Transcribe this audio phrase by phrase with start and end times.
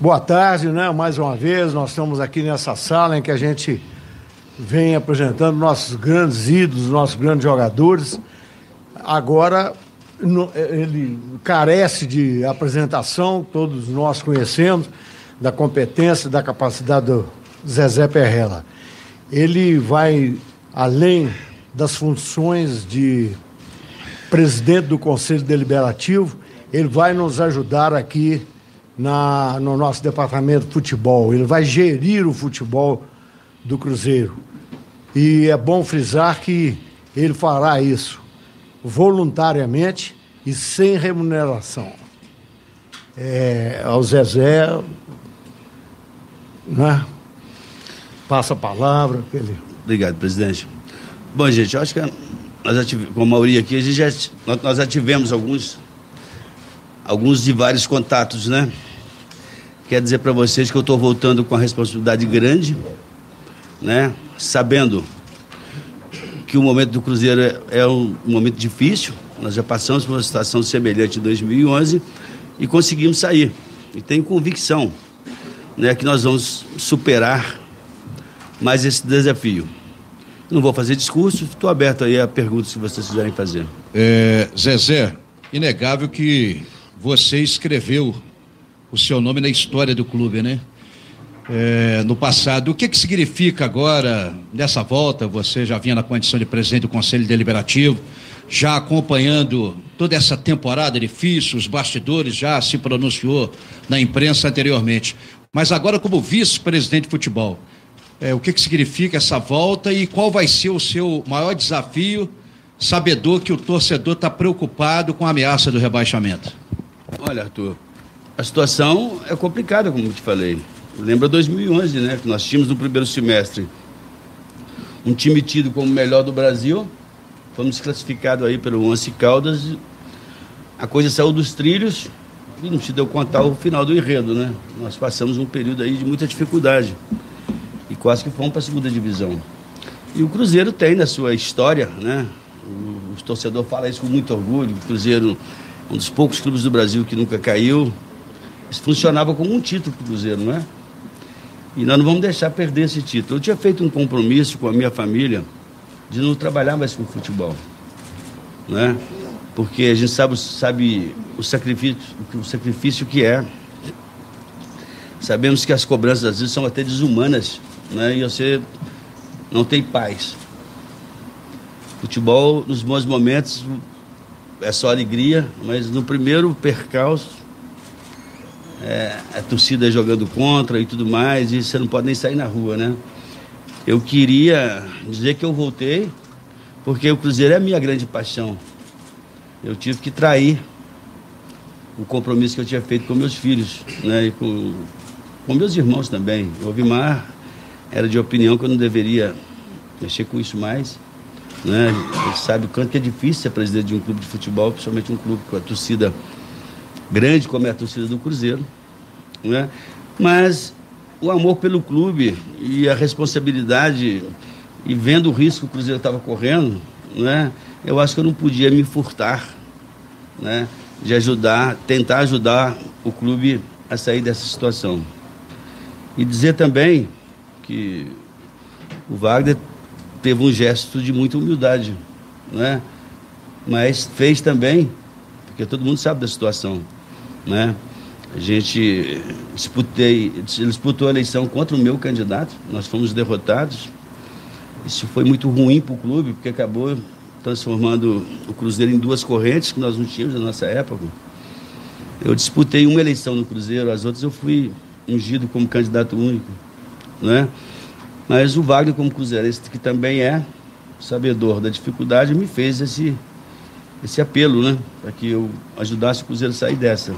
[0.00, 0.90] Boa tarde, né?
[0.90, 3.82] Mais uma vez, nós estamos aqui nessa sala em que a gente
[4.58, 8.20] vem apresentando nossos grandes ídolos, nossos grandes jogadores.
[9.04, 9.72] Agora,
[10.54, 14.88] ele carece de apresentação, todos nós conhecemos,
[15.40, 17.26] da competência, da capacidade do
[17.66, 18.64] Zezé Perrella.
[19.30, 20.36] Ele vai
[20.72, 21.30] além
[21.72, 23.30] das funções de
[24.28, 26.36] presidente do Conselho Deliberativo,
[26.72, 28.44] ele vai nos ajudar aqui
[28.96, 31.34] na, no nosso departamento de futebol.
[31.34, 33.04] Ele vai gerir o futebol
[33.64, 34.36] do Cruzeiro.
[35.14, 36.78] E é bom frisar que
[37.16, 38.20] ele fará isso
[38.84, 41.92] voluntariamente e sem remuneração.
[43.16, 44.68] É, ao Zezé,
[46.66, 47.06] né?
[48.28, 49.22] Passa a palavra.
[49.32, 49.56] Ele...
[49.84, 50.66] Obrigado, presidente.
[51.34, 52.00] Bom, gente, eu acho que
[52.64, 54.08] nós já tivemos, com a maioria aqui, a gente já,
[54.62, 55.78] nós já tivemos alguns,
[57.04, 58.70] alguns de vários contatos, né?
[59.88, 62.76] Quer dizer para vocês que eu estou voltando com a responsabilidade grande,
[63.82, 64.14] né?
[64.38, 65.04] Sabendo
[66.46, 69.12] que o momento do Cruzeiro é, é um momento difícil.
[69.40, 72.00] Nós já passamos por uma situação semelhante em 2011
[72.58, 73.52] e conseguimos sair.
[73.94, 74.92] E tenho convicção
[75.76, 77.60] né, que nós vamos superar
[78.60, 79.68] mais esse desafio.
[80.50, 83.66] Não vou fazer discurso, estou aberto aí a perguntas que vocês quiserem fazer.
[83.92, 85.16] É, Zezé,
[85.52, 86.62] inegável que
[87.00, 88.14] você escreveu
[88.94, 90.60] o seu nome na história do clube, né?
[91.50, 92.70] É, no passado.
[92.70, 95.26] O que, que significa agora, nessa volta?
[95.26, 98.00] Você já vinha na condição de presidente do Conselho Deliberativo,
[98.48, 103.52] já acompanhando toda essa temporada difícil, os bastidores já se pronunciou
[103.88, 105.16] na imprensa anteriormente.
[105.52, 107.58] Mas agora, como vice-presidente de futebol,
[108.20, 112.30] é, o que, que significa essa volta e qual vai ser o seu maior desafio,
[112.78, 116.54] sabedor que o torcedor está preocupado com a ameaça do rebaixamento?
[117.18, 117.76] Olha, Arthur,
[118.36, 120.58] a situação é complicada, como te falei.
[120.98, 122.18] Lembra 2011, né?
[122.20, 123.66] Que nós tínhamos no primeiro semestre
[125.06, 126.88] um time tido como o melhor do Brasil.
[127.54, 129.76] Fomos classificados aí pelo Once Caldas.
[130.78, 132.08] A coisa saiu dos trilhos
[132.62, 134.52] e não se deu contar o final do enredo, né?
[134.80, 136.96] Nós passamos um período aí de muita dificuldade
[137.90, 139.40] e quase que fomos para a segunda divisão.
[140.14, 142.26] E o Cruzeiro tem na sua história, né?
[142.66, 144.74] O, o torcedor fala isso com muito orgulho.
[144.74, 145.36] O Cruzeiro,
[145.90, 147.92] um dos poucos clubes do Brasil que nunca caiu.
[148.70, 150.62] Isso funcionava como um título para o Cruzeiro, não é?
[151.76, 153.36] E nós não vamos deixar perder esse título.
[153.36, 155.44] Eu tinha feito um compromisso com a minha família
[156.10, 157.54] de não trabalhar mais com futebol,
[158.68, 158.96] né?
[159.54, 161.96] Porque a gente sabe, sabe o sacrifício,
[162.34, 163.44] o sacrifício que é.
[165.20, 167.60] Sabemos que as cobranças às vezes são até desumanas
[167.90, 168.16] né?
[168.16, 168.60] E você
[169.50, 170.36] não tem paz.
[172.00, 173.64] Futebol, nos bons momentos,
[174.60, 177.30] é só alegria, mas no primeiro percalço,
[178.84, 182.44] é, a torcida jogando contra e tudo mais, e você não pode nem sair na
[182.44, 182.94] rua, né?
[183.86, 186.10] Eu queria dizer que eu voltei,
[186.84, 188.58] porque o Cruzeiro é a minha grande paixão.
[189.62, 190.60] Eu tive que trair
[191.98, 194.26] o compromisso que eu tinha feito com meus filhos, né?
[194.26, 194.74] E com,
[195.46, 196.50] com meus irmãos também.
[196.62, 197.26] O Ovimar
[197.90, 199.34] era de opinião que eu não deveria
[200.00, 200.98] mexer com isso mais.
[201.64, 201.88] Né?
[202.26, 205.16] Ele sabe o quanto é difícil ser presidente de um clube de futebol, principalmente um
[205.16, 206.12] clube com a torcida
[207.10, 208.64] grande como é a torcida do Cruzeiro.
[209.42, 209.68] Né?
[210.18, 210.74] Mas
[211.20, 214.22] o amor pelo clube e a responsabilidade
[214.86, 216.80] e vendo o risco que o Cruzeiro estava correndo,
[217.14, 217.50] né?
[217.84, 219.48] eu acho que eu não podia me furtar
[220.40, 220.68] né?
[221.02, 225.02] de ajudar, tentar ajudar o clube a sair dessa situação.
[226.16, 227.08] E dizer também
[227.62, 228.10] que
[229.08, 229.56] o Wagner
[230.22, 231.94] teve um gesto de muita humildade,
[232.52, 232.80] né?
[233.66, 234.90] Mas fez também,
[235.46, 236.82] porque todo mundo sabe da situação,
[237.46, 237.74] né?
[238.34, 239.20] A gente
[239.54, 243.88] disputei, disputou a eleição contra o meu candidato, nós fomos derrotados.
[244.84, 246.96] Isso foi muito ruim para o clube, porque acabou
[247.42, 251.04] transformando o Cruzeiro em duas correntes que nós não tínhamos na nossa época.
[252.24, 254.72] Eu disputei uma eleição no Cruzeiro, as outras eu fui
[255.06, 256.50] ungido como candidato único
[257.20, 257.48] né?
[258.28, 260.44] Mas o Wagner, como cruzeirense, que também é
[261.00, 263.14] sabedor da dificuldade, me fez esse,
[264.02, 264.78] esse apelo, né?
[265.02, 267.14] Para que eu ajudasse o Cruzeiro a sair dessa.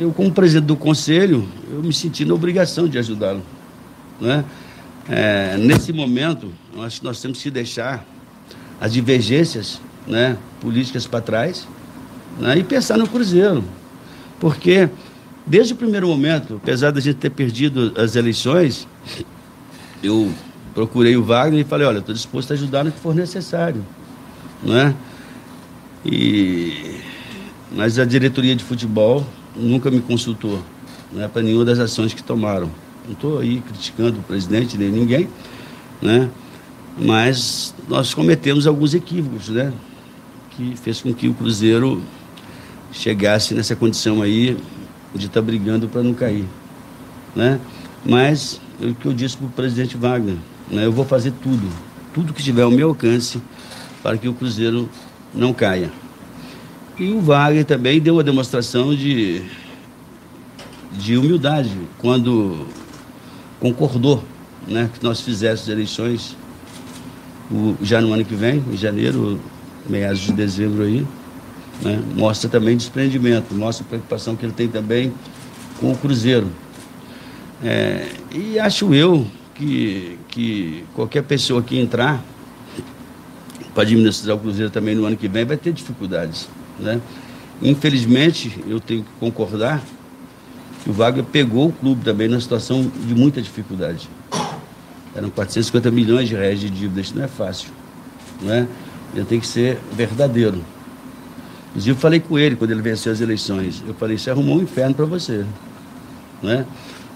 [0.00, 3.42] Eu, como presidente do conselho, eu me senti na obrigação de ajudá-lo,
[4.20, 4.44] né?
[5.08, 8.04] É, nesse momento, eu acho que nós temos que deixar
[8.80, 11.68] as divergências né, políticas para trás
[12.38, 13.62] né, e pensar no Cruzeiro.
[14.38, 14.88] Porque
[15.50, 18.86] Desde o primeiro momento, apesar da gente ter perdido as eleições,
[20.00, 20.30] eu
[20.72, 23.84] procurei o Wagner e falei, olha, estou disposto a ajudar no que for necessário.
[24.62, 24.94] Não é?
[26.04, 27.00] E...
[27.72, 29.26] Mas a diretoria de futebol
[29.56, 30.60] nunca me consultou.
[31.12, 32.70] né, para nenhuma das ações que tomaram.
[33.04, 35.28] Não estou aí criticando o presidente nem ninguém,
[36.00, 36.30] né?
[36.96, 39.72] mas nós cometemos alguns equívocos, né?
[40.50, 42.02] que fez com que o Cruzeiro
[42.92, 44.56] chegasse nessa condição aí
[45.14, 46.46] de estar tá brigando para não cair.
[47.34, 47.58] Né?
[48.04, 50.36] Mas o que eu disse para o presidente Wagner,
[50.70, 50.86] né?
[50.86, 51.68] eu vou fazer tudo,
[52.14, 53.40] tudo que tiver ao meu alcance
[54.02, 54.88] para que o Cruzeiro
[55.34, 55.90] não caia.
[57.00, 59.40] E o Wagner também deu uma demonstração de,
[60.92, 62.66] de humildade quando
[63.58, 64.22] concordou
[64.68, 66.36] né, que nós fizéssemos eleições
[67.50, 69.40] o, já no ano que vem, em janeiro,
[69.88, 71.06] meados de dezembro aí.
[71.80, 75.10] Né, mostra também desprendimento, mostra a preocupação que ele tem também
[75.80, 76.48] com o Cruzeiro.
[77.64, 82.22] É, e acho eu que, que qualquer pessoa que entrar
[83.72, 86.46] para administrar o Cruzeiro também no ano que vem vai ter dificuldades.
[86.80, 87.00] Né?
[87.62, 89.82] Infelizmente, eu tenho que concordar
[90.82, 94.08] que o Wagner pegou o clube também numa situação de muita dificuldade.
[95.14, 97.70] Eram 450 milhões de reais de dívida, isso não é fácil.
[98.40, 98.66] Né?
[99.14, 100.64] Ele tem que ser verdadeiro.
[101.70, 103.82] Inclusive, eu falei com ele quando ele venceu as eleições.
[103.86, 105.44] Eu falei: Você arrumou um inferno para você.
[106.42, 106.64] Né?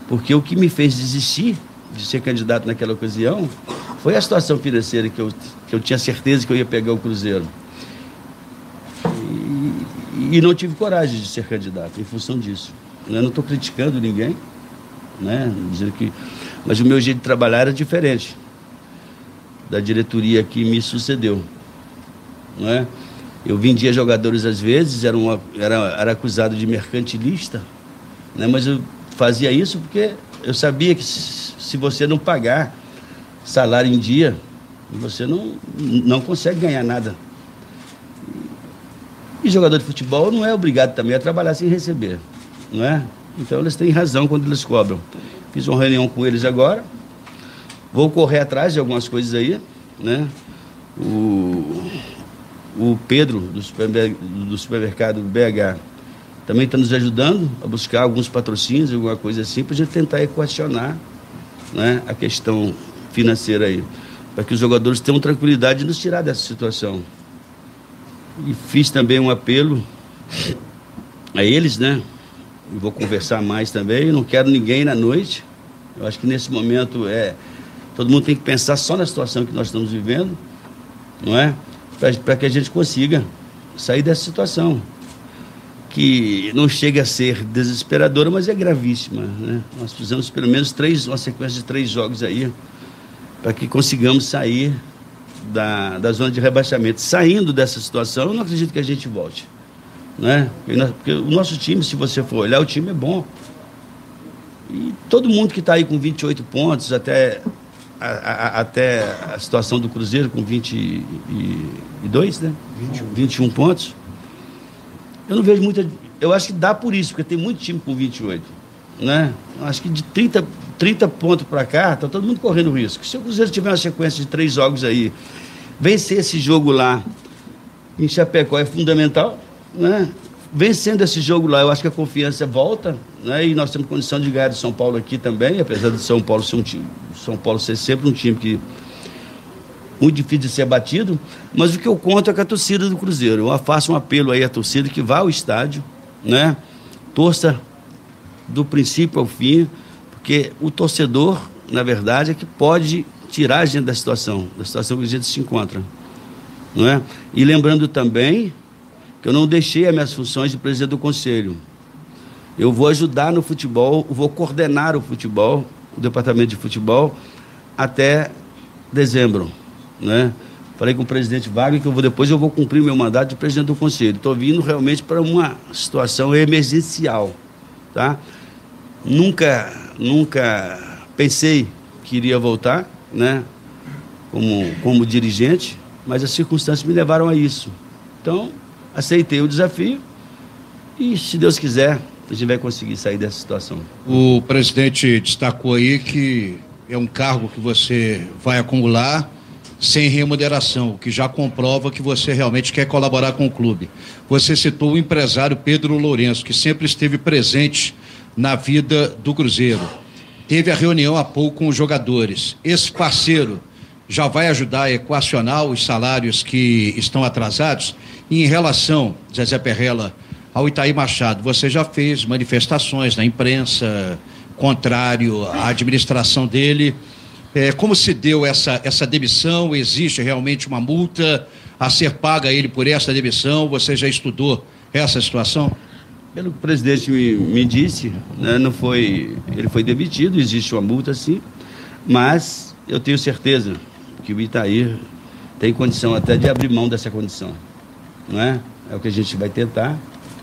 [0.08, 1.56] Porque o que me fez desistir
[1.96, 3.49] de ser candidato naquela ocasião
[4.02, 5.32] foi a situação financeira que eu,
[5.66, 7.46] que eu tinha certeza que eu ia pegar o Cruzeiro.
[10.35, 12.73] E, não tive coragem de ser candidato em função disso.
[13.07, 14.37] Eu não estou criticando ninguém,
[15.21, 15.53] né?
[15.71, 16.13] Dizendo que,
[16.67, 18.37] mas o meu jeito de trabalhar era diferente
[19.71, 21.41] da diretoria que me sucedeu,
[22.59, 22.85] não é?
[23.47, 27.63] Eu vendia jogadores às vezes, era, uma, era, era acusado de mercantilista,
[28.35, 28.49] né?
[28.49, 28.81] mas eu
[29.17, 32.75] fazia isso porque eu sabia que se você não pagar
[33.45, 34.37] salário em dia,
[34.91, 37.15] você não, não consegue ganhar nada.
[39.44, 42.19] E jogador de futebol não é obrigado também a trabalhar sem receber,
[42.73, 43.02] não é?
[43.38, 44.99] Então eles têm razão quando eles cobram.
[45.52, 46.82] Fiz uma reunião com eles agora,
[47.93, 49.61] vou correr atrás de algumas coisas aí,
[49.99, 50.26] né?
[50.96, 51.91] O,
[52.79, 53.61] o Pedro, do,
[54.46, 55.79] do supermercado BH,
[56.47, 60.23] também está nos ajudando a buscar alguns patrocínios, alguma coisa assim, para a gente tentar
[60.23, 60.97] equacionar
[61.73, 62.75] né, a questão
[63.12, 63.85] financeira aí,
[64.35, 67.02] para que os jogadores tenham tranquilidade de nos tirar dessa situação.
[68.47, 69.85] E fiz também um apelo
[71.35, 72.03] a eles, né?
[72.73, 74.09] E vou conversar mais também.
[74.09, 75.45] Eu não quero ninguém na noite.
[75.97, 77.35] Eu acho que nesse momento é
[77.95, 80.37] todo mundo tem que pensar só na situação que nós estamos vivendo,
[81.25, 81.55] não é?
[82.25, 83.25] Para que a gente consiga
[83.77, 84.83] sair dessa situação
[85.91, 89.23] que não chega a ser desesperadora, mas é gravíssima.
[89.23, 89.63] Né?
[89.81, 92.53] Nós fizemos pelo menos três, uma sequência de três jogos aí,
[93.41, 94.75] para que consigamos sair
[95.55, 97.01] da, da zona de rebaixamento.
[97.01, 99.49] Saindo dessa situação, eu não acredito que a gente volte.
[100.19, 100.51] Né?
[100.67, 103.25] Porque o nosso time, se você for olhar, o time é bom.
[104.71, 107.41] E todo mundo que está aí com 28 pontos, até
[108.01, 112.53] a, a, até a situação do Cruzeiro com 22, né?
[112.79, 113.07] 21.
[113.15, 113.95] 21 pontos
[115.29, 115.87] eu não vejo muita.
[116.21, 118.43] Eu acho que dá por isso, porque tem muito time com 28.
[119.00, 119.33] Né?
[119.59, 120.47] Eu acho que de 30,
[120.79, 123.05] 30 pontos para cá, está todo mundo correndo risco.
[123.05, 125.12] Se o Cruzeiro tiver uma sequência de três jogos aí,
[125.81, 127.03] vencer esse jogo lá
[127.99, 129.38] em Chapecó é fundamental.
[129.75, 130.09] Né?
[130.53, 133.44] Vencendo esse jogo lá, eu acho que a confiança volta, né?
[133.44, 136.45] E nós temos condição de ganhar de São Paulo aqui também, apesar de São Paulo
[136.45, 138.61] ser um time, São Paulo ser sempre um time que
[140.00, 141.19] muito difícil de ser batido,
[141.52, 143.49] mas o que eu conto é com a torcida do Cruzeiro.
[143.49, 145.83] Eu faço um apelo aí à torcida que vá ao estádio,
[146.23, 146.57] né?
[147.14, 147.61] Torça
[148.47, 149.69] do princípio ao fim,
[150.11, 153.04] porque o torcedor, na verdade, é que pode
[153.35, 155.83] tirar a gente da situação, da situação que a gente se encontra.
[156.75, 157.00] Não é?
[157.33, 158.53] E lembrando também
[159.23, 161.57] que eu não deixei as minhas funções de presidente do conselho.
[162.59, 167.17] Eu vou ajudar no futebol, vou coordenar o futebol, o departamento de futebol,
[167.76, 168.31] até
[168.93, 169.50] dezembro
[170.00, 170.33] né?
[170.76, 173.37] Falei com o presidente Wagner que eu vou, depois eu vou cumprir meu mandato de
[173.37, 174.17] presidente do conselho.
[174.17, 177.35] Estou vindo realmente para uma situação emergencial,
[177.93, 178.19] tá?
[179.05, 181.69] Nunca, nunca pensei
[182.03, 183.44] que iria voltar, né?
[184.30, 187.71] Como, como dirigente, mas as circunstâncias me levaram a isso.
[188.21, 188.50] Então,
[188.94, 190.00] aceitei o desafio
[190.99, 193.78] e, se Deus quiser, a gente vai conseguir sair dessa situação.
[194.06, 199.30] O presidente destacou aí que é um cargo que você vai acumular
[199.78, 203.90] sem remuneração, o que já comprova que você realmente quer colaborar com o clube.
[204.28, 207.94] Você citou o empresário Pedro Lourenço, que sempre esteve presente
[208.37, 209.83] na vida do Cruzeiro.
[210.47, 212.57] Teve a reunião há pouco com os jogadores.
[212.63, 213.61] Esse parceiro
[214.07, 217.97] já vai ajudar a equacionar os salários que estão atrasados?
[218.31, 220.15] E em relação, Zezé Perrella,
[220.53, 221.43] ao Itaí Machado.
[221.43, 224.19] Você já fez manifestações na imprensa
[224.57, 226.95] contrário à administração dele.
[227.55, 229.75] É, como se deu essa, essa demissão?
[229.75, 231.49] Existe realmente uma multa
[231.79, 233.69] a ser paga a ele por essa demissão?
[233.69, 235.75] Você já estudou essa situação?
[236.35, 240.83] Pelo que o presidente me, me disse, né, não foi, ele foi demitido, existe uma
[240.83, 241.41] multa sim,
[242.05, 243.75] mas eu tenho certeza
[244.25, 244.99] que o Itaí
[245.61, 247.53] tem condição até de abrir mão dessa condição.
[248.29, 248.59] Não é?
[248.91, 249.97] É o que a gente vai tentar.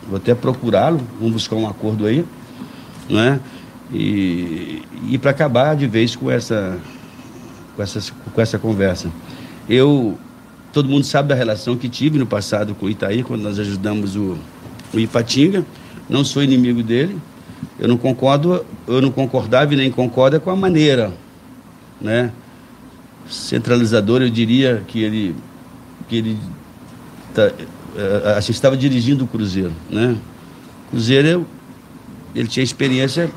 [0.07, 2.24] Vou até procurá-lo, vamos buscar um acordo aí,
[3.10, 3.39] não é?
[3.93, 6.79] E, e para acabar de vez com essa,
[7.75, 9.12] com, essa, com essa conversa.
[9.67, 10.17] Eu,
[10.71, 14.15] todo mundo sabe da relação que tive no passado com o Itaí, quando nós ajudamos
[14.15, 14.38] o,
[14.93, 15.65] o Ipatinga
[16.10, 17.17] não sou inimigo dele.
[17.79, 21.13] Eu não concordo, eu não concordava e nem concordo com a maneira,
[22.00, 22.31] né?
[23.29, 25.36] Centralizador, eu diria que ele
[26.08, 26.38] que ele
[27.34, 30.17] tá, uh, acho que estava dirigindo o Cruzeiro, né?
[30.89, 31.46] Cruzeiro
[32.36, 33.29] ele tinha experiência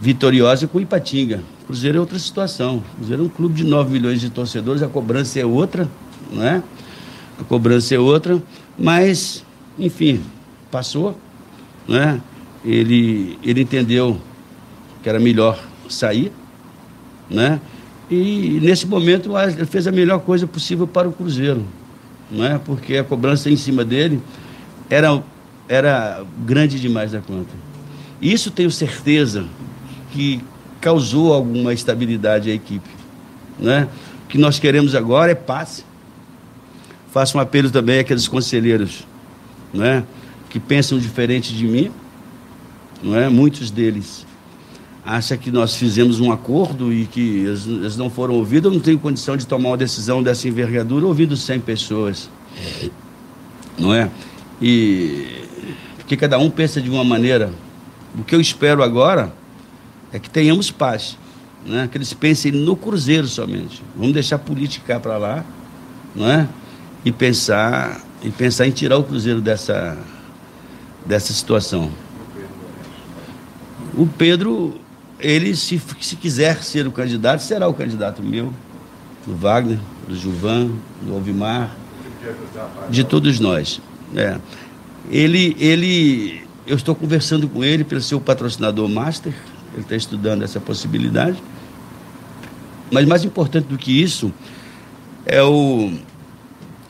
[0.00, 1.42] vitoriosa com o Ipatinga.
[1.66, 2.82] Cruzeiro é outra situação.
[2.96, 5.88] Cruzeiro é um clube de 9 milhões de torcedores, a cobrança é outra,
[6.30, 6.62] né?
[7.40, 8.42] A cobrança é outra,
[8.78, 9.44] mas
[9.78, 10.22] enfim,
[10.70, 11.16] passou
[11.88, 12.20] né?
[12.64, 14.20] ele, ele entendeu
[15.02, 15.58] que era melhor
[15.88, 16.32] sair,
[17.28, 17.60] né?
[18.10, 19.30] E nesse momento
[19.68, 21.64] fez a melhor coisa possível para o Cruzeiro,
[22.30, 22.60] né?
[22.64, 24.20] Porque a cobrança em cima dele
[24.88, 25.22] era,
[25.68, 27.50] era grande demais da conta.
[28.20, 29.46] Isso tenho certeza
[30.12, 30.40] que
[30.80, 32.90] causou alguma estabilidade à equipe,
[33.58, 33.88] né?
[34.24, 35.84] O que nós queremos agora é paz.
[37.12, 39.06] Faço um apelo também àqueles conselheiros,
[39.72, 40.04] né?
[40.52, 41.90] Que pensam diferente de mim,
[43.02, 43.26] não é?
[43.26, 44.26] Muitos deles
[45.02, 48.70] acham que nós fizemos um acordo e que eles, não foram ouvidos.
[48.70, 52.28] Eu não tenho condição de tomar uma decisão dessa envergadura ouvindo 100 pessoas,
[53.78, 54.10] não é?
[54.60, 55.46] E
[55.96, 57.50] porque cada um pensa de uma maneira.
[58.18, 59.32] O que eu espero agora
[60.12, 61.16] é que tenhamos paz,
[61.64, 61.88] né?
[61.90, 63.82] Que eles pensem no Cruzeiro somente.
[63.96, 65.42] Vamos deixar a política para lá,
[66.14, 66.46] não é?
[67.06, 69.96] E pensar e pensar em tirar o Cruzeiro dessa
[71.04, 71.90] dessa situação.
[73.94, 74.74] O Pedro,
[75.18, 78.52] ele, se, se quiser ser o candidato, será o candidato meu,
[79.26, 79.78] do Wagner,
[80.08, 80.70] do Gilvan,
[81.02, 81.76] do Alvimar,
[82.88, 83.80] de todos nós.
[84.14, 84.38] É.
[85.10, 89.34] Ele, ele, eu estou conversando com ele pelo seu patrocinador master,
[89.72, 91.42] ele está estudando essa possibilidade.
[92.90, 94.32] Mas mais importante do que isso
[95.24, 95.92] é o,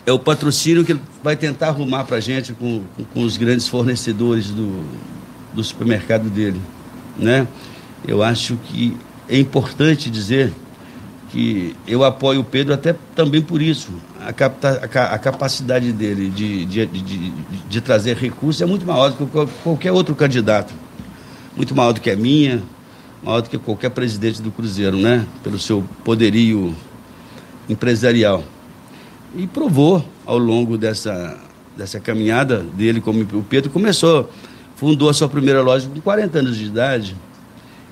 [0.04, 3.68] é o patrocínio que vai tentar arrumar para a gente com, com, com, os grandes
[3.68, 4.85] fornecedores do,
[5.54, 6.61] do supermercado dele.
[7.16, 7.47] Né?
[8.06, 8.97] Eu acho que
[9.28, 10.52] é importante dizer
[11.30, 13.90] que eu apoio o Pedro até também por isso.
[14.21, 17.30] A, capta, a, a capacidade dele de, de, de,
[17.68, 20.75] de, trazer recursos é muito maior do que qualquer outro candidato.
[21.56, 22.62] Muito maior do que a minha,
[23.23, 25.26] maior do que qualquer presidente do Cruzeiro, né?
[25.42, 26.75] Pelo seu poderio
[27.68, 28.44] empresarial
[29.35, 31.39] e provou ao longo dessa,
[31.77, 34.31] dessa caminhada dele, como o Pedro começou,
[34.77, 37.17] fundou a sua primeira loja com 40 anos de idade.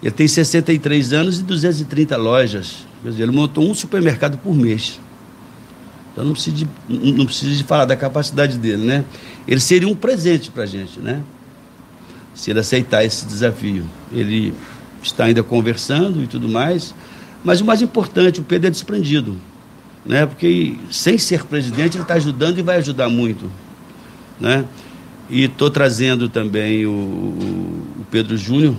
[0.02, 2.86] Ele tem 63 anos e 230 lojas.
[3.04, 5.00] Dizer, ele montou um supermercado por mês.
[6.12, 9.04] Então não precisa, de, não precisa de falar da capacidade dele, né?
[9.46, 11.22] Ele seria um presente para a gente, né?
[12.34, 13.84] Se ele aceitar esse desafio.
[14.12, 14.54] Ele
[15.02, 16.94] está ainda conversando e tudo mais.
[17.44, 19.36] Mas o mais importante, o Pedro é desprendido
[20.04, 20.26] né?
[20.26, 23.50] Porque sem ser presidente ele está ajudando e vai ajudar muito,
[24.38, 24.64] né?
[25.28, 28.74] E estou trazendo também o, o Pedro Júnior,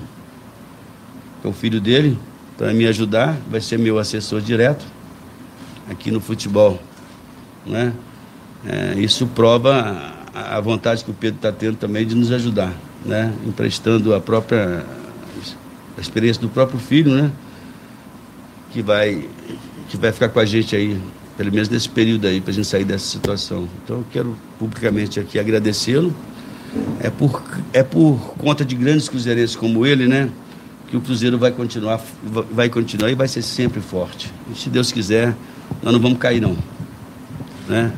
[1.41, 2.17] que é o filho dele,
[2.57, 4.85] para me ajudar, vai ser meu assessor direto
[5.89, 6.81] aqui no futebol,
[7.65, 7.93] né?
[8.65, 12.73] É, isso prova a, a vontade que o Pedro está tendo também de nos ajudar,
[13.05, 13.33] né?
[13.45, 14.85] Emprestando a própria
[15.97, 17.31] a experiência do próprio filho, né?
[18.71, 19.27] Que vai
[19.91, 20.97] que vai ficar com a gente aí,
[21.37, 23.67] pelo menos nesse período aí, para a gente sair dessa situação.
[23.83, 26.15] Então eu quero publicamente aqui agradecê-lo.
[27.01, 27.43] É por,
[27.73, 30.29] é por conta de grandes cruzeirenses como ele, né?
[30.87, 34.31] Que o Cruzeiro vai continuar, vai continuar e vai ser sempre forte.
[34.49, 35.35] E se Deus quiser,
[35.83, 36.55] nós não vamos cair, não.
[37.67, 37.91] Né?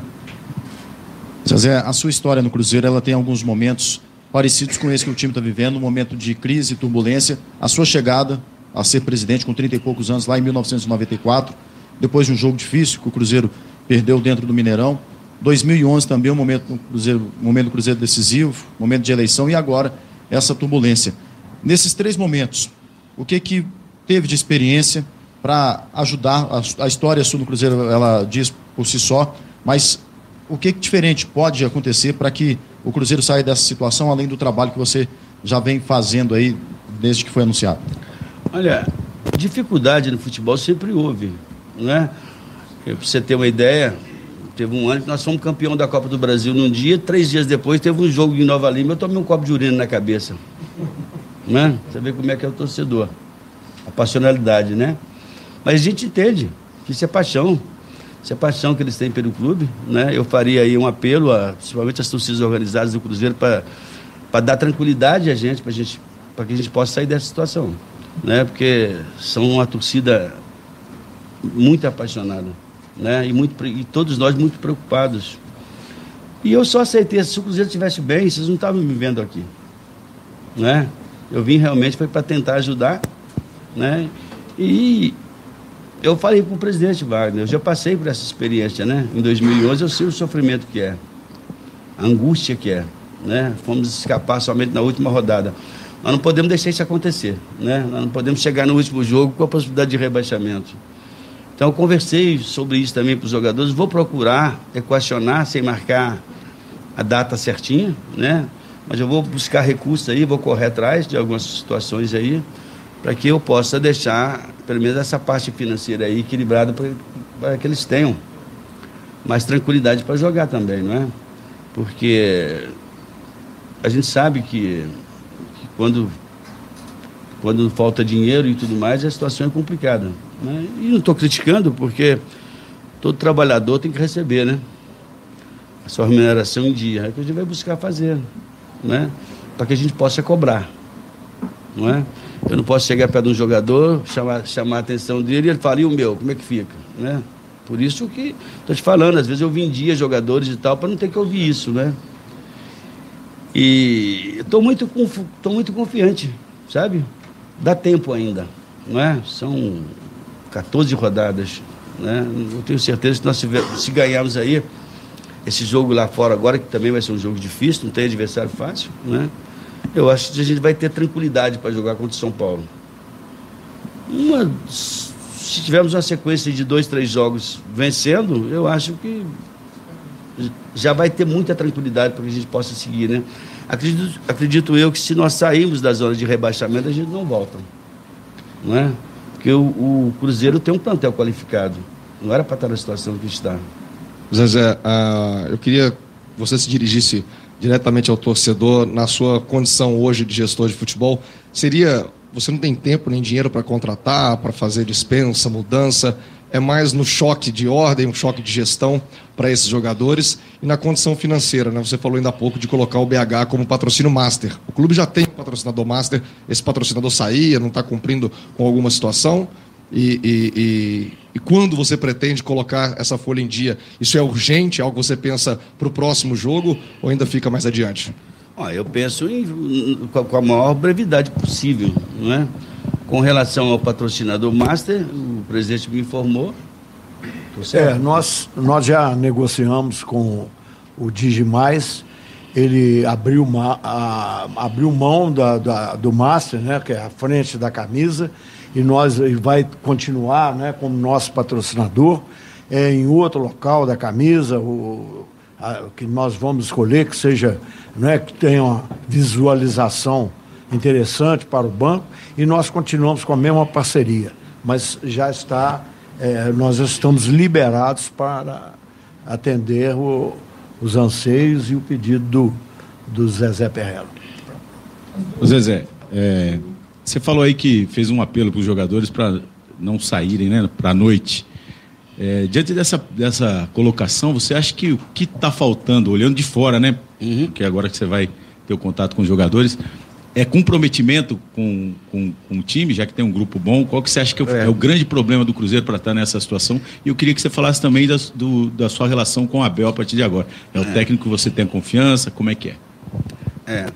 [1.56, 4.00] Zé, a sua história no Cruzeiro ela tem alguns momentos
[4.32, 7.38] parecidos com esse que o time está vivendo, um momento de crise e turbulência.
[7.60, 8.42] A sua chegada
[8.74, 11.54] a ser presidente com 30 e poucos anos lá em 1994
[12.00, 13.50] depois de um jogo difícil que o Cruzeiro
[13.86, 14.98] perdeu dentro do Mineirão.
[15.40, 19.94] 2011 também um momento no Cruzeiro, momento do Cruzeiro decisivo, momento de eleição e agora
[20.30, 21.14] essa turbulência.
[21.62, 22.70] Nesses três momentos,
[23.16, 23.66] o que que
[24.06, 25.04] teve de experiência
[25.42, 29.98] para ajudar a, a, história sul do Cruzeiro, ela diz por si só, mas
[30.48, 34.36] o que, que diferente pode acontecer para que o Cruzeiro sair dessa situação, além do
[34.36, 35.08] trabalho que você
[35.42, 36.56] já vem fazendo aí
[37.00, 37.78] desde que foi anunciado?
[38.52, 38.86] Olha,
[39.36, 41.32] dificuldade no futebol sempre houve,
[41.76, 42.10] né?
[42.84, 43.94] Para você ter uma ideia,
[44.56, 47.46] teve um ano que nós fomos campeão da Copa do Brasil num dia, três dias
[47.46, 50.34] depois teve um jogo em Nova Lima, eu tomei um copo de urina na cabeça.
[51.46, 51.78] Né?
[51.90, 53.08] Você vê como é que é o torcedor.
[53.86, 54.96] A passionalidade, né?
[55.64, 56.50] Mas a gente entende
[56.86, 57.60] que isso é paixão.
[58.22, 60.10] Isso é paixão que eles têm pelo clube, né?
[60.16, 65.30] Eu faria aí um apelo, a, principalmente as torcidas organizadas do Cruzeiro, para dar tranquilidade
[65.30, 66.00] a gente, para gente,
[66.34, 67.74] que a gente possa sair dessa situação,
[68.22, 68.44] né?
[68.44, 70.34] Porque são uma torcida
[71.44, 72.48] muito apaixonada,
[72.96, 73.26] né?
[73.26, 75.38] E, muito, e todos nós muito preocupados.
[76.42, 79.42] E eu só aceitei, se o Cruzeiro estivesse bem, vocês não estavam me vendo aqui,
[80.56, 80.88] né?
[81.32, 83.00] Eu vim realmente foi para tentar ajudar,
[83.74, 84.08] né?
[84.58, 85.14] E
[86.02, 89.08] eu falei para o presidente Wagner, eu já passei por essa experiência, né?
[89.14, 90.96] Em 2011 eu sei o sofrimento que é,
[91.96, 92.84] a angústia que é,
[93.24, 93.54] né?
[93.64, 95.54] Fomos escapar somente na última rodada.
[96.02, 97.86] Nós não podemos deixar isso acontecer, né?
[97.90, 100.76] Nós não podemos chegar no último jogo com a possibilidade de rebaixamento.
[101.54, 106.18] Então eu conversei sobre isso também para os jogadores, vou procurar equacionar sem marcar
[106.96, 108.48] a data certinha, né?
[108.88, 112.42] Mas eu vou buscar recursos aí, vou correr atrás de algumas situações aí,
[113.02, 116.74] para que eu possa deixar pelo menos essa parte financeira aí equilibrada
[117.40, 118.16] para que eles tenham
[119.24, 121.06] mais tranquilidade para jogar também, não é?
[121.72, 122.68] Porque
[123.82, 124.86] a gente sabe que,
[125.60, 126.10] que, quando,
[127.40, 130.10] quando falta dinheiro e tudo mais, a situação é complicada.
[130.44, 130.66] Né?
[130.80, 132.18] E não estou criticando, porque
[133.00, 134.58] todo trabalhador tem que receber, né?
[135.86, 137.06] A sua remuneração em dia.
[137.06, 138.18] É que a gente vai buscar fazer,
[138.82, 139.10] né?
[139.56, 140.70] Para que a gente possa cobrar,
[141.74, 142.04] não é?
[142.48, 145.58] Eu não posso chegar perto de um jogador, chamar, chamar a atenção dele e ele
[145.58, 146.74] fala, e o meu, como é que fica?
[146.98, 147.22] Né?
[147.64, 150.96] Por isso que estou te falando, às vezes eu vendia jogadores e tal, para não
[150.96, 151.94] ter que ouvir isso, né?
[153.54, 154.86] E estou muito,
[155.42, 156.28] tô muito confiante,
[156.68, 157.02] sabe?
[157.60, 158.46] Dá tempo ainda,
[158.86, 159.22] não é?
[159.24, 159.80] São
[160.54, 161.60] 14 rodadas,
[161.98, 162.24] né?
[162.52, 164.62] Eu tenho certeza que nós se, ganharmos aí
[165.44, 168.50] esse jogo lá fora agora, que também vai ser um jogo difícil, não tem adversário
[168.50, 169.28] fácil, né?
[169.94, 172.62] eu acho que a gente vai ter tranquilidade para jogar contra o São Paulo.
[174.08, 179.26] Uma, se tivermos uma sequência de dois, três jogos vencendo, eu acho que
[180.74, 183.22] já vai ter muita tranquilidade para que a gente possa seguir, né?
[183.68, 187.58] Acredito, acredito eu que se nós sairmos da zona de rebaixamento, a gente não volta.
[188.64, 188.90] Não é?
[189.44, 191.76] Porque o, o Cruzeiro tem um plantel qualificado.
[192.22, 193.58] Não era para estar na situação que está.
[194.34, 195.98] Zezé, uh, eu queria que
[196.38, 197.22] você se dirigisse
[197.60, 202.06] diretamente ao torcedor, na sua condição hoje de gestor de futebol, seria.
[202.32, 206.18] Você não tem tempo nem dinheiro para contratar, para fazer dispensa, mudança,
[206.54, 209.02] é mais no choque de ordem, um choque de gestão
[209.34, 211.72] para esses jogadores e na condição financeira.
[211.72, 211.82] Né?
[211.84, 214.56] Você falou ainda há pouco de colocar o BH como patrocínio master.
[214.68, 218.88] O clube já tem um patrocinador master, esse patrocinador saía, não está cumprindo com alguma
[218.88, 219.48] situação.
[219.90, 223.76] E, e, e, e, quando você pretende colocar essa folha em dia?
[224.00, 224.80] Isso é urgente?
[224.80, 228.14] É algo que você pensa para o próximo jogo ou ainda fica mais adiante?
[228.56, 231.92] Ah, eu penso em, com a maior brevidade possível.
[232.16, 232.48] Não é?
[233.06, 236.54] Com relação ao patrocinador Master, o presidente me informou.
[237.72, 240.48] É, nós, nós já negociamos com
[240.96, 242.02] o Digimais.
[242.56, 247.58] Ele abriu, uma, a, abriu mão da, da, do Master, né, que é a frente
[247.58, 248.30] da camisa,
[248.74, 252.22] e nós vai continuar né, como nosso patrocinador
[252.70, 255.26] é, em outro local da camisa, o,
[255.60, 257.60] a, que nós vamos escolher, que seja,
[257.94, 260.30] né, que tenha uma visualização
[260.74, 262.04] interessante para o banco,
[262.36, 264.32] e nós continuamos com a mesma parceria.
[264.64, 265.84] Mas já está,
[266.18, 268.74] é, nós estamos liberados para
[269.26, 270.36] atender o,
[270.80, 272.52] os anseios e o pedido do,
[273.06, 274.08] do Zezé Perrello.
[275.44, 276.58] Zezé, é,
[277.04, 279.40] você falou aí que fez um apelo para os jogadores para
[279.78, 281.46] não saírem né, para a noite.
[282.18, 286.78] É, diante dessa, dessa colocação, você acha que o que está faltando, olhando de fora,
[286.78, 286.96] né?
[287.20, 287.46] Uhum.
[287.46, 288.28] Porque agora que você vai
[288.66, 289.76] ter o contato com os jogadores,
[290.34, 293.84] é comprometimento com, com, com, o time, já que tem um grupo bom.
[293.84, 294.64] Qual que você acha que é, é.
[294.64, 296.80] é o grande problema do Cruzeiro para estar tá nessa situação?
[297.04, 299.88] E eu queria que você falasse também da, do, da sua relação com o Abel
[299.88, 300.46] a partir de agora.
[300.72, 300.92] É o é.
[300.92, 302.30] técnico que você tem confiança?
[302.30, 302.76] Como é que é?
[303.66, 303.86] É.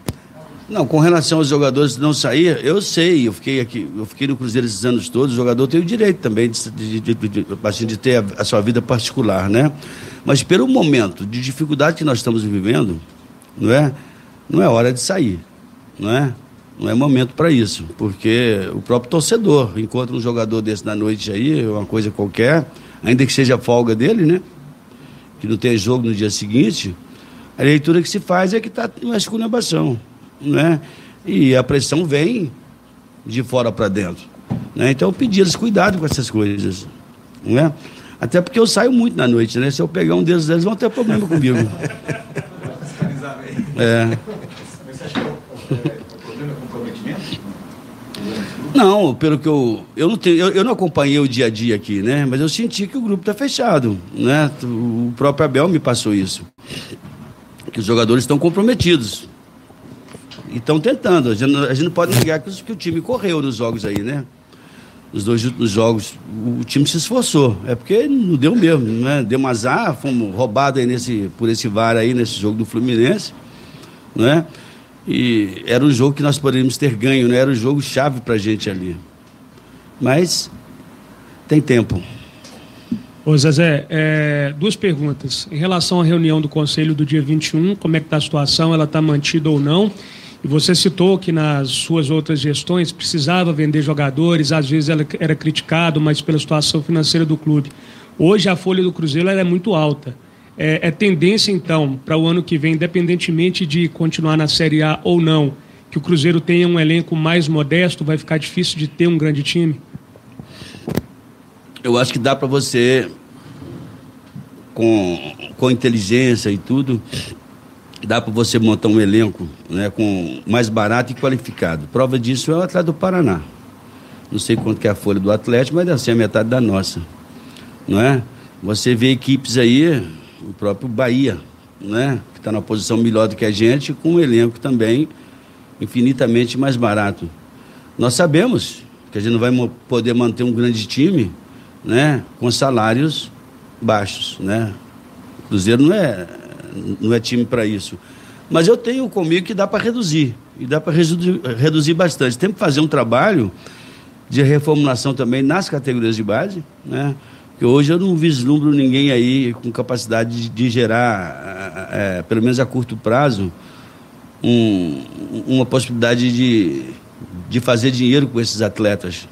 [0.69, 4.37] Não, com relação aos jogadores não sair, eu sei, eu fiquei aqui, eu fiquei no
[4.37, 7.87] Cruzeiro esses anos todos, o jogador tem o direito também de, de, de, de, assim,
[7.87, 9.73] de ter a, a, sua vida particular, né?
[10.27, 13.01] Mas pelo momento de dificuldade que nós estamos vivendo,
[13.57, 13.95] não é?
[14.49, 15.41] Não é hora de sair,
[15.99, 16.35] não é?
[16.79, 21.33] Não é momento para isso, porque o próprio torcedor encontra um jogador desse na noite
[21.33, 22.65] aí, uma coisa qualquer,
[23.03, 24.41] ainda que seja folga dele, né?
[25.41, 26.95] Que não tenha jogo no dia seguinte,
[27.59, 29.99] A leitura que se faz é que está uma esculhambação,
[30.41, 30.81] né?
[31.27, 32.53] E a pressão vem
[33.27, 34.25] de fora para dentro.
[34.75, 34.93] Né?
[34.93, 36.87] Então eu pedi eles cuidado com essas coisas.
[37.45, 37.73] Né?
[38.21, 39.73] Até porque eu saio muito na noite, né?
[39.73, 41.59] Se eu pegar um deles, eles vão ter problema comigo.
[43.77, 44.38] é.
[48.75, 49.85] Não, pelo que eu.
[49.97, 52.27] Eu não, tenho, eu, eu, não acompanhei o dia a dia aqui, né?
[52.27, 53.99] Mas eu senti que o grupo está fechado.
[54.13, 54.51] Né?
[54.63, 56.43] O próprio Abel me passou isso.
[57.73, 59.29] Que os jogadores estão comprometidos.
[60.51, 61.31] E estão tentando.
[61.31, 64.01] A gente, a gente, não pode negar que, que o time correu nos jogos aí,
[64.03, 64.25] né?
[65.13, 66.15] Nos dois jogos,
[66.61, 67.57] o time se esforçou.
[67.67, 69.23] É porque não deu mesmo, né?
[69.23, 73.33] Deu um azar, fomos roubados aí nesse, por esse VAR aí, nesse jogo do Fluminense,
[74.15, 74.45] né?
[75.09, 77.39] E era um jogo que nós poderíamos ter ganho, né?
[77.39, 78.95] Era um jogo chave para a gente ali.
[79.99, 80.51] Mas
[81.49, 82.03] tem tempo.
[83.25, 85.49] Ô Zezé, é, duas perguntas.
[85.51, 88.75] Em relação à reunião do Conselho do dia 21, como é que está a situação?
[88.75, 89.91] Ela está mantida ou não?
[90.45, 95.35] E você citou que nas suas outras gestões precisava vender jogadores, às vezes ela era
[95.35, 97.71] criticado, mas pela situação financeira do clube.
[98.19, 100.15] Hoje a folha do Cruzeiro é muito alta.
[100.59, 104.99] É, é tendência, então, para o ano que vem, independentemente de continuar na Série A
[105.05, 105.55] ou não,
[105.89, 109.43] que o Cruzeiro tenha um elenco mais modesto, vai ficar difícil de ter um grande
[109.43, 109.81] time?
[111.83, 113.09] Eu acho que dá para você,
[114.75, 117.01] com, com inteligência e tudo,
[118.05, 121.87] dá para você montar um elenco né, com mais barato e qualificado.
[121.93, 123.41] Prova disso é o Atlético do Paraná.
[124.31, 126.61] Não sei quanto que é a folha do Atlético, mas deve ser a metade da
[126.61, 127.01] nossa.
[127.87, 128.23] Não é?
[128.63, 130.05] Você vê equipes aí,
[130.43, 131.39] o próprio Bahia,
[131.81, 135.09] né, que está na posição melhor do que a gente, com um elenco também
[135.81, 137.29] infinitamente mais barato.
[137.97, 139.53] Nós sabemos que a gente não vai
[139.89, 141.31] poder manter um grande time
[141.85, 143.31] né, com salários
[143.81, 144.39] baixos.
[144.41, 144.73] Né?
[145.39, 146.27] O Cruzeiro não é
[147.01, 147.99] não é time para isso.
[148.51, 152.39] Mas eu tenho comigo que dá para reduzir, e dá para reduzir, reduzir bastante.
[152.39, 153.51] Tem que fazer um trabalho
[154.29, 157.15] de reformulação também nas categorias de base, né?
[157.59, 162.61] Porque hoje eu não vislumbro ninguém aí com capacidade de, de gerar, é, pelo menos
[162.61, 163.53] a curto prazo,
[164.41, 165.03] um,
[165.45, 166.85] uma possibilidade de,
[167.51, 169.27] de fazer dinheiro com esses atletas,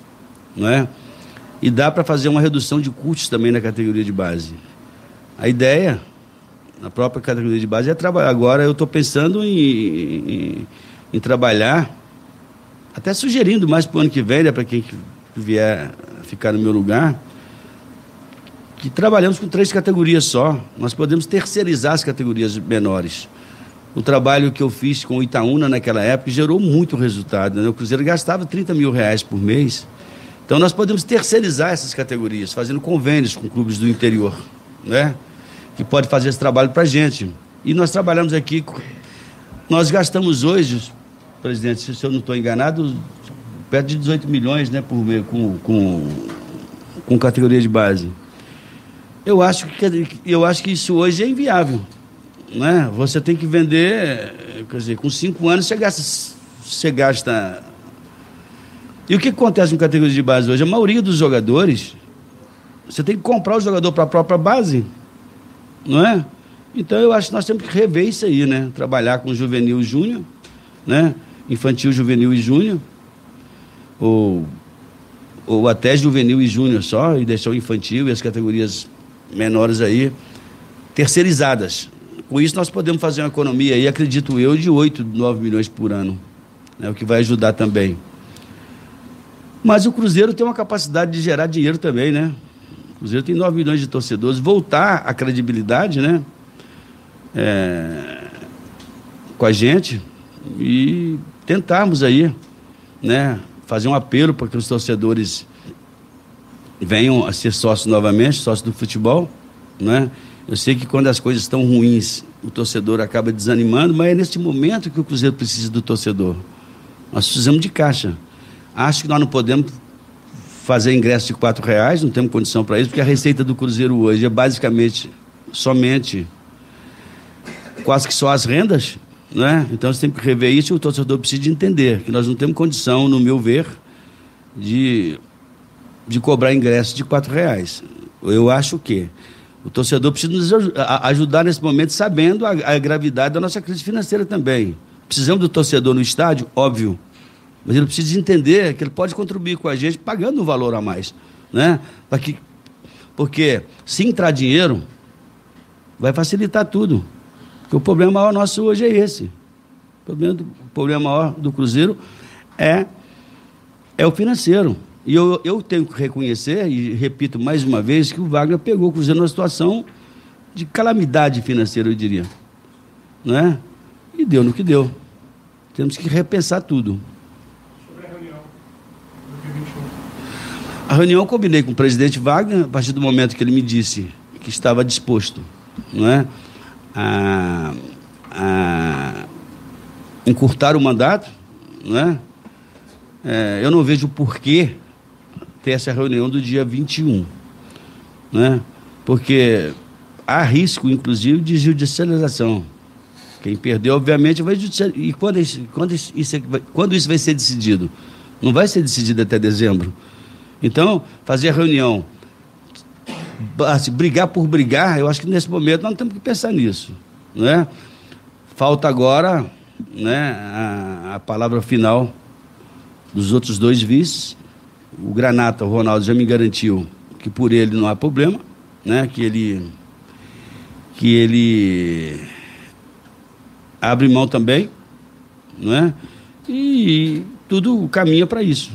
[0.57, 0.89] não é?
[1.63, 4.55] E dá para fazer uma redução de custos também na categoria de base.
[5.39, 6.01] A ideia
[6.83, 8.29] na própria categoria de base é trabalhar.
[8.29, 10.67] Agora eu estou pensando em, em,
[11.13, 11.97] em, trabalhar,
[12.93, 14.85] até sugerindo mais para o ano que vem, né, para quem
[15.37, 15.93] vier
[16.25, 17.23] ficar no meu lugar,
[18.77, 20.61] que trabalhamos com três categorias só.
[20.77, 23.29] Nós podemos terceirizar as categorias menores.
[23.95, 27.63] O trabalho que eu fiz com o Itaúna naquela época gerou muito resultado.
[27.63, 27.69] Né?
[27.69, 29.87] O Cruzeiro gastava 30 mil reais por mês.
[30.45, 34.35] Então nós podemos terceirizar essas categorias, fazendo convênios com clubes do interior.
[34.85, 35.15] Né?
[35.77, 37.31] que pode fazer esse trabalho para a gente.
[37.65, 38.65] E nós trabalhamos aqui,
[39.69, 40.91] nós gastamos hoje,
[41.43, 42.97] presidente, se eu não estou enganado,
[43.71, 46.09] perto de 18 milhões né, por mês com, com,
[47.05, 48.11] com categoria de base.
[49.27, 51.81] Eu acho, que, eu acho que isso hoje é inviável.
[52.55, 52.91] Né?
[52.95, 56.35] Você tem que vender, quer dizer, com cinco anos você gasta,
[56.65, 57.63] você gasta.
[59.09, 60.63] E o que acontece com categoria de base hoje?
[60.63, 61.97] A maioria dos jogadores,
[62.89, 64.87] você tem que comprar o jogador para a própria base
[65.87, 66.25] não é?
[66.75, 68.71] Então eu acho que nós temos que rever isso aí, né?
[68.75, 70.23] Trabalhar com juvenil e júnior,
[70.87, 71.15] né?
[71.49, 72.79] Infantil, juvenil e júnior,
[73.99, 74.45] ou,
[75.47, 78.89] ou até juvenil e júnior só, e deixar o infantil e as categorias
[79.35, 80.13] menores aí
[80.95, 81.91] terceirizadas.
[82.29, 85.93] Com isso nós podemos fazer uma economia aí, acredito eu, de 8, 9 milhões por
[85.93, 86.19] ano,
[86.79, 86.91] né?
[86.91, 87.97] o que vai ajudar também.
[89.63, 92.33] Mas o Cruzeiro tem uma capacidade de gerar dinheiro também, né?
[92.95, 94.39] O Cruzeiro tem 9 milhões de torcedores.
[94.39, 96.23] Voltar a credibilidade, né?
[97.35, 98.29] É,
[99.37, 100.01] com a gente
[100.59, 102.33] e tentarmos aí,
[103.03, 103.41] né?
[103.67, 105.47] Fazer um apelo para que os torcedores
[106.81, 109.31] venham a ser sócios novamente, sócios do futebol,
[109.81, 110.11] né?
[110.49, 114.39] Eu sei que quando as coisas estão ruins, o torcedor acaba desanimando, mas é nesse
[114.39, 116.37] momento que o Cruzeiro precisa do torcedor.
[117.13, 118.17] Nós precisamos de caixa.
[118.75, 119.73] Acho que nós não podemos
[120.63, 123.97] fazer ingresso de quatro reais, não temos condição para isso, porque a receita do Cruzeiro
[123.97, 125.11] hoje é basicamente
[125.53, 126.27] somente
[127.85, 128.99] quase que só as rendas,
[129.33, 129.67] né?
[129.73, 132.57] Então você tem que rever isso e o torcedor precisa entender que nós não temos
[132.57, 133.67] condição, no meu ver,
[134.57, 135.19] de,
[136.07, 137.83] de cobrar ingresso de quatro reais.
[138.23, 139.09] Eu acho que
[139.65, 140.53] o torcedor precisa nos
[141.03, 144.77] ajudar nesse momento, sabendo a, a gravidade da nossa crise financeira também.
[145.09, 146.99] Precisamos do torcedor no estádio, óbvio.
[147.65, 150.81] Mas ele precisa entender que ele pode contribuir com a gente pagando um valor a
[150.81, 151.13] mais.
[151.53, 151.81] Né?
[152.09, 152.37] Para que,
[153.17, 154.85] porque se entrar dinheiro,
[155.99, 157.05] vai facilitar tudo.
[157.63, 159.25] Porque o problema maior nosso hoje é esse.
[159.25, 161.99] O problema, do, o problema maior do Cruzeiro
[162.57, 162.87] é,
[163.99, 164.77] é o financeiro.
[165.07, 168.89] E eu, eu tenho que reconhecer, e repito mais uma vez, que o Wagner pegou
[168.89, 169.85] o Cruzeiro numa situação
[170.53, 172.25] de calamidade financeira, eu diria.
[173.25, 173.59] Né?
[174.19, 174.91] E deu no que deu.
[175.75, 176.99] Temos que repensar tudo.
[177.87, 178.39] Sobre a reunião
[179.31, 179.83] do dia 21.
[180.89, 183.63] A reunião eu combinei com o presidente Wagner, a partir do momento que ele me
[183.63, 184.09] disse
[184.41, 185.41] que estava disposto
[185.93, 186.27] não é,
[186.95, 187.75] a,
[188.31, 189.25] a
[190.27, 191.31] encurtar o mandato.
[191.85, 192.19] Não é?
[193.25, 194.77] É, eu não vejo porquê
[195.67, 197.27] ter essa reunião do dia 21.
[198.33, 198.61] Né?
[199.05, 199.73] Porque
[200.25, 202.65] há risco, inclusive, de judicialização.
[203.43, 205.01] Quem perdeu, obviamente, vai judicializar.
[205.01, 207.91] E quando isso, quando, isso, quando isso vai ser decidido?
[208.41, 209.93] Não vai ser decidido até dezembro.
[210.63, 212.05] Então, fazer a reunião,
[213.67, 216.93] assim, brigar por brigar, eu acho que nesse momento nós temos que pensar nisso.
[217.35, 217.67] Né?
[218.55, 219.45] Falta agora
[219.93, 222.15] né, a, a palavra final
[223.13, 224.37] dos outros dois vices.
[225.03, 226.87] O Granata, o Ronaldo, já me garantiu
[227.19, 228.41] que por ele não há problema,
[228.85, 229.71] né, que ele
[230.95, 232.21] que ele
[233.81, 234.71] abre mão também,
[235.59, 235.95] não é?
[236.49, 238.73] E tudo caminha para isso.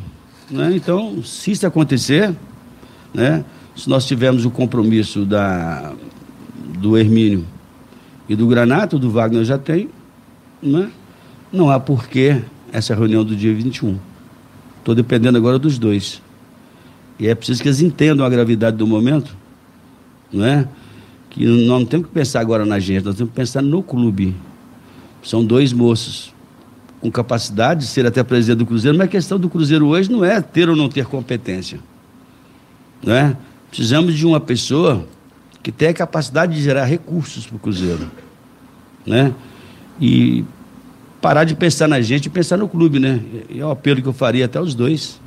[0.50, 0.74] Né?
[0.76, 2.36] Então, se isso acontecer,
[3.14, 3.44] né?
[3.76, 5.94] se nós tivermos o compromisso da,
[6.78, 7.46] do Hermínio
[8.28, 9.90] e do Granato, do Wagner já tem,
[10.62, 10.92] né?
[11.52, 13.98] não há porquê essa reunião do dia 21.
[14.82, 16.22] Estou dependendo agora dos dois.
[17.20, 19.38] E é preciso que eles entendam a gravidade do momento,
[20.34, 20.68] não é?
[21.30, 24.36] Que nós não temos que pensar agora na gente, nós temos que pensar no clube.
[25.22, 26.34] São dois moços
[27.00, 30.26] com capacidade de ser até presidente do Cruzeiro, mas a questão do Cruzeiro hoje não
[30.26, 31.80] é ter ou não ter competência.
[33.04, 33.38] Não é?
[33.70, 35.08] Precisamos de uma pessoa
[35.62, 38.10] que tenha capacidade de gerar recursos para o Cruzeiro.
[39.06, 39.32] Né?
[40.00, 40.44] E
[41.22, 43.22] parar de pensar na gente e pensar no clube, né?
[43.50, 45.20] E é o apelo que eu faria até os dois.